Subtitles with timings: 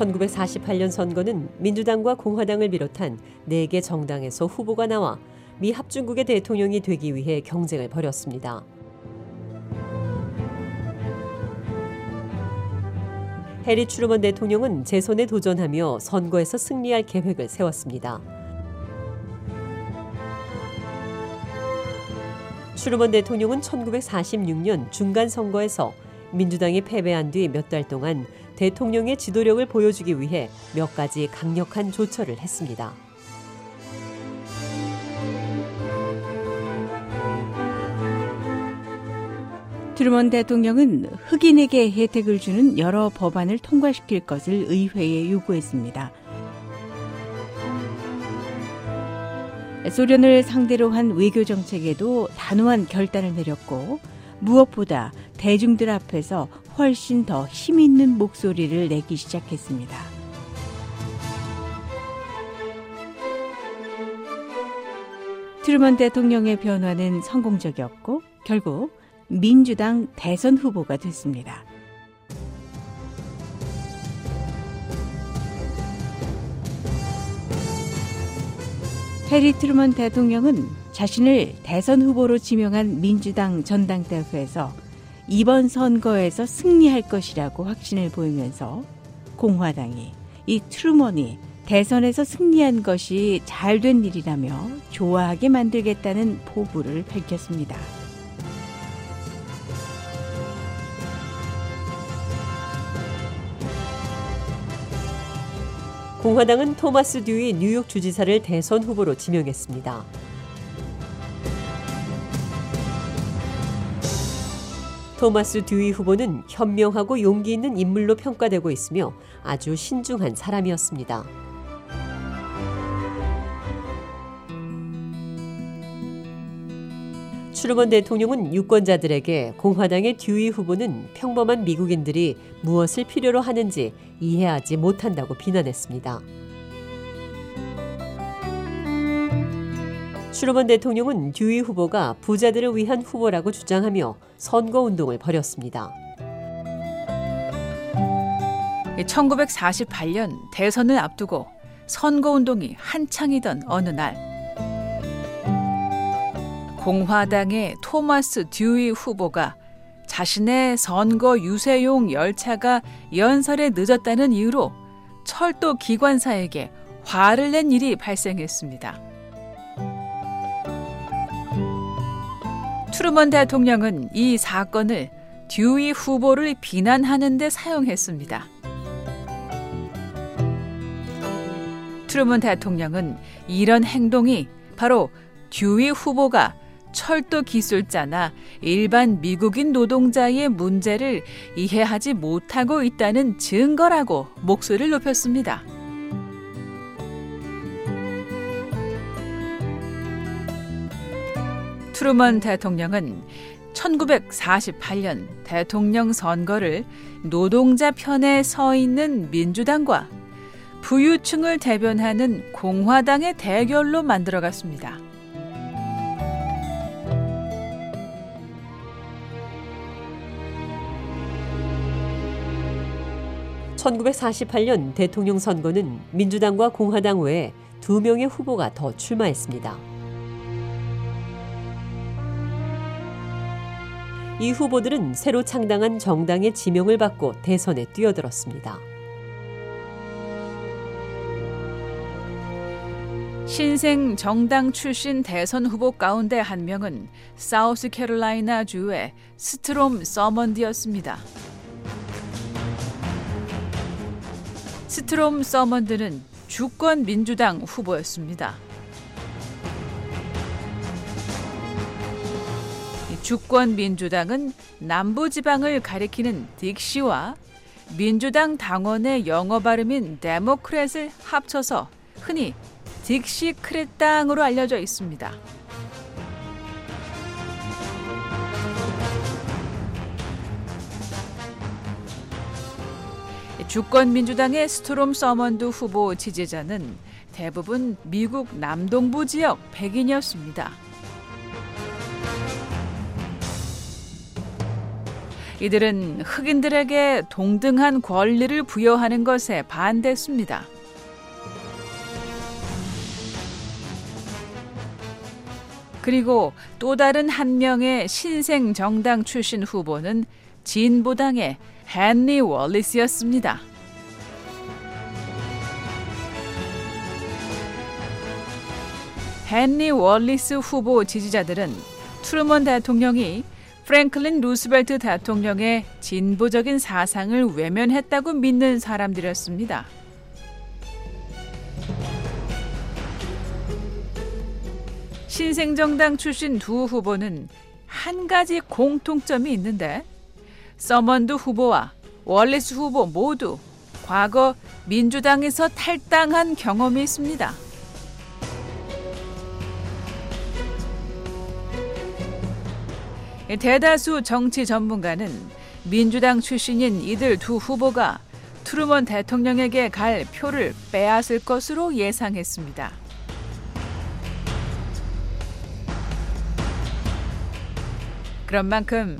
[0.00, 3.18] (1948년) 선거는 민주당과 공화당을 비롯한
[3.48, 5.18] 4개 정당에서 후보가 나와
[5.58, 8.64] 미 합중국의 대통령이 되기 위해 경쟁을 벌였습니다.
[13.66, 18.20] 해리 트루먼 대통령은 재선에 도전하며 선거에서 승리할 계획을 세웠습니다.
[22.74, 25.92] 트루먼 대통령은 1946년 중간 선거에서
[26.32, 28.24] 민주당이 패배한 뒤 몇 달 동안
[28.60, 32.92] 대통령의 지도력을 보여주기 위해 몇 가지 강력한 조처를 했습니다.
[39.94, 46.12] 트루먼 대통령은 흑인에게 혜택을 주는 여러 법안을 통과시킬 것을 의회에 요구했습니다.
[49.90, 54.00] 소련을 상대로 한 외교 정책에도 단호한 결단을 내렸고
[54.40, 59.96] 무엇보다 대중들 앞에서 훨씬 더 힘있는 목소리를 내기 시작했습니다.
[65.64, 68.98] 트루먼 대통령의 변화는 성공적이었고 결국
[69.28, 71.64] 민주당 대선 후보가 됐습니다.
[79.30, 84.72] 해리 트루먼 대통령은 자신을 대선 후보로 지명한 민주당 전당대회에서
[85.32, 88.82] 이번 선거에서 승리할 것이라고 확신을 보이면서
[89.36, 90.12] 공화당이
[90.46, 94.50] 이 트루먼이 대선에서 승리한 것이 잘 된 일이라며
[94.90, 97.76] 좋아하게 만들겠다는 포부를 밝혔습니다.
[106.24, 110.29] 공화당은 토마스 듀이 뉴욕 주지사를 대선 후보로 지명했습니다.
[115.20, 121.24] 토마스 듀이 후보는 현명하고 용기 있는 인물로 평가되고 있으며 아주 신중한 사람이었습니다.
[127.52, 136.20] 트루먼 대통령은 유권자들에게 공화당의 듀이 후보는 평범한 미국인들이 무엇을 필요로 하는지 이해하지 못한다고 비난했습니다.
[140.32, 145.92] 트루먼 대통령은 듀이 후보가 부자들을 위한 후보라고 주장하며 선거 운동을 벌였습니다.
[148.96, 151.46] 1948년 대선을 앞두고
[151.86, 154.16] 선거 운동이 한창이던 어느 날
[156.78, 159.56] 공화당의 토마스 듀이 후보가
[160.06, 162.80] 자신의 선거 유세용 열차가
[163.14, 164.72] 연설에 늦었다는 이유로
[165.24, 166.72] 철도 기관사에게
[167.04, 169.09] 화를 낸 일이 발생했습니다.
[173.00, 175.08] 트루먼 대통령은 이 사건을
[175.48, 178.44] 듀이 후보를 비난하는 데 사용했습니다.
[182.08, 183.16] 트루먼 대통령은
[183.48, 185.08] 이런 행동이 바로
[185.48, 186.54] 듀이 후보가
[186.92, 191.24] 철도 기술자나 일반 미국인 노동자의 문제를
[191.56, 195.62] 이해하지 못하고 있다는 증거라고 목소리를 높였습니다.
[202.00, 203.22] 트루먼 대통령은
[203.74, 206.86] 1948년 대통령 선거를
[207.22, 210.08] 노동자 편에 서 있는 민주당과
[210.80, 214.96] 부유층을 대변하는 공화당의 대결로 만들어갔습니다.
[223.76, 229.99] 1948년 대통령 선거는 민주당과 공화당 외에 두 명의 후보가 더 출마했습니다.
[234.40, 238.78] 이 후보들은 새로 창당한 정당의 지명을 받고 대선에 뛰어들었습니다.
[243.44, 251.18] 신생 정당 출신 대선 후보 가운데 한 명은 사우스캐롤라이나 주의 스트롬 서먼드였습니다.
[254.86, 258.69] 스트롬 서먼드는 주권 민주당 후보였습니다.
[263.30, 267.36] 주권 민주당은 남부지방을 가리키는 딕시와
[267.96, 272.54] 민주당 당원의 영어 발음인 데모크렛을 합쳐서 흔히
[273.04, 275.32] 딕시크렛당으로 알려져 있습니다.
[283.68, 286.98] 주권 민주당의 스트롬 서먼드 후보 지지자는
[287.30, 290.89] 대부분 미국 남동부 지역 백인이었습니다.
[295.60, 300.66] 이들은 흑인들에게 동등한 권리를 부여하는 것에 반대했습니다.
[306.00, 310.24] 그리고 또 다른 한 명의 신생 정당 출신 후보는
[310.64, 311.58] 진보당의
[311.94, 313.60] 헨리 월리스였습니다.
[319.52, 321.70] 헨리 월리스 후보 지지자들은
[322.22, 323.44] 트루먼 대통령이
[323.90, 329.84] 프랭클린 루스벨트 대통령의 진보적인 사상을 외면했다고 믿는 사람들이었습니다.
[335.26, 337.48] 신생정당 출신 두 후보는
[337.88, 340.04] 한 가지 공통점이 있는데
[340.78, 341.90] 서먼드 후보와
[342.24, 343.58] 월리스 후보 모두
[344.06, 344.54] 과거
[344.86, 347.69] 민주당에서 탈당한 경험이 있습니다.
[353.56, 355.28] 대다수 정치 전문가는
[355.82, 358.20] 민주당 출신인 이들 두 후보가
[358.64, 362.92] 트루먼 대통령에게 갈 표를 빼앗을 것으로 예상했습니다.
[368.46, 369.18] 그런 만큼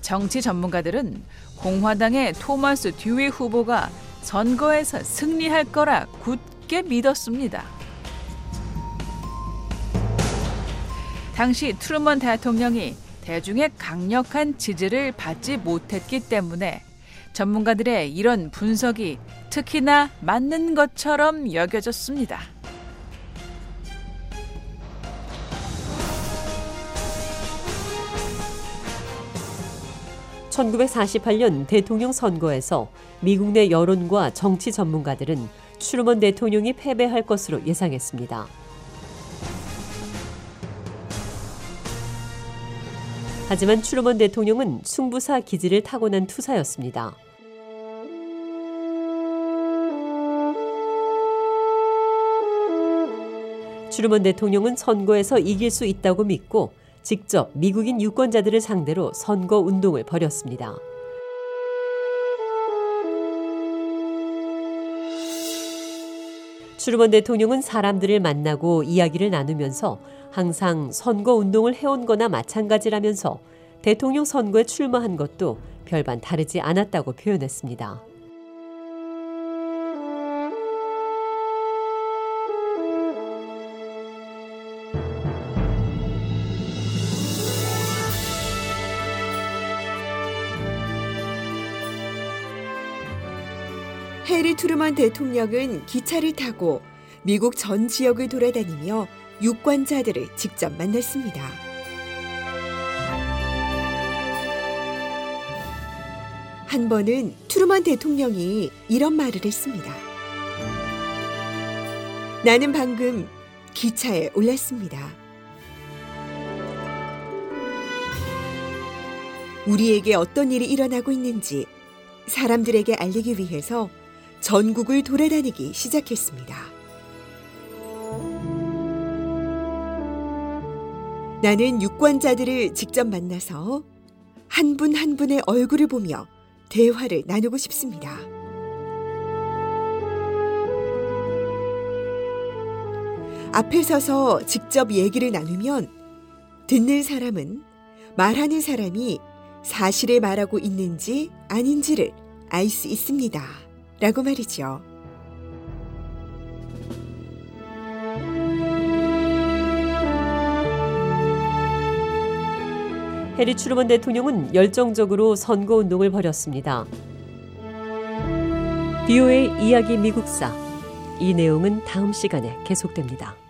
[0.00, 1.22] 정치 전문가들은
[1.58, 3.90] 공화당의 토마스 듀위 후보가
[4.22, 7.64] 선거에서 승리할 거라 굳게 믿었습니다.
[11.34, 16.82] 당시 트루먼 대통령이 대중의 강력한 지지를 받지 못했기 때문에
[17.32, 22.38] 전문가들의 이런 분석이 특히나 맞는 것처럼 여겨졌습니다.
[30.50, 32.90] (1948년) 대통령 선거에서
[33.20, 35.48] 미국 내 여론과 정치 전문가들은
[35.78, 38.61] 트루먼 대통령이 패배할 것으로 예상했습니다.
[43.52, 47.14] 하지만 트루먼 대통령은 승부사 기질을 타고난 투사였습니다.
[53.90, 56.72] 트루먼 대통령은 선거에서 이길 수 있다고 믿고
[57.02, 60.74] 직접 미국인 유권자들을 상대로 선거 운동을 벌였습니다.
[66.84, 70.00] 트루먼 대통령은 사람들을 만나고 이야기를 나누면서
[70.32, 73.38] 항상 선거 운동을 해온 거나 마찬가지라면서
[73.82, 78.11] 대통령 선거에 출마한 것도 별반 다르지 않았다고 표현했습니다.
[94.26, 96.80] 해리 트루먼 대통령은 기차를 타고
[97.24, 99.08] 미국 전 지역을 돌아다니며
[99.42, 101.42] 유권자들을 직접 만났습니다.
[106.66, 109.92] 한 번은 트루먼 대통령이 이런 말을 했습니다.
[112.44, 113.28] 나는 방금
[113.74, 115.10] 기차에 올랐습니다.
[119.66, 121.66] 우리에게 어떤 일이 일어나고 있는지
[122.26, 123.90] 사람들에게 알리기 위해서
[124.42, 126.54] 전국을 돌아다니기 시작했습니다.
[131.42, 133.82] 나는 유권자들을 직접 만나서
[134.48, 136.26] 한분한 분의 얼굴을 보며
[136.68, 138.18] 대화를 나누고 싶습니다.
[143.52, 145.88] 앞에 서서 직접 얘기를 나누면
[146.66, 147.62] 듣는 사람은
[148.16, 149.18] 말하는 사람이
[149.62, 152.12] 사실을 말하고 있는지 아닌지를
[152.48, 153.61] 알 수 있습니다.
[154.02, 154.80] 라고 말이죠.
[163.38, 166.84] 해리 트루먼 대통령은 열정적으로 선거 운동을 벌였습니다.
[169.06, 170.52] 비오의 이야기 미국사
[171.20, 173.41] 이 내용은 다음 시간에 계속됩니다.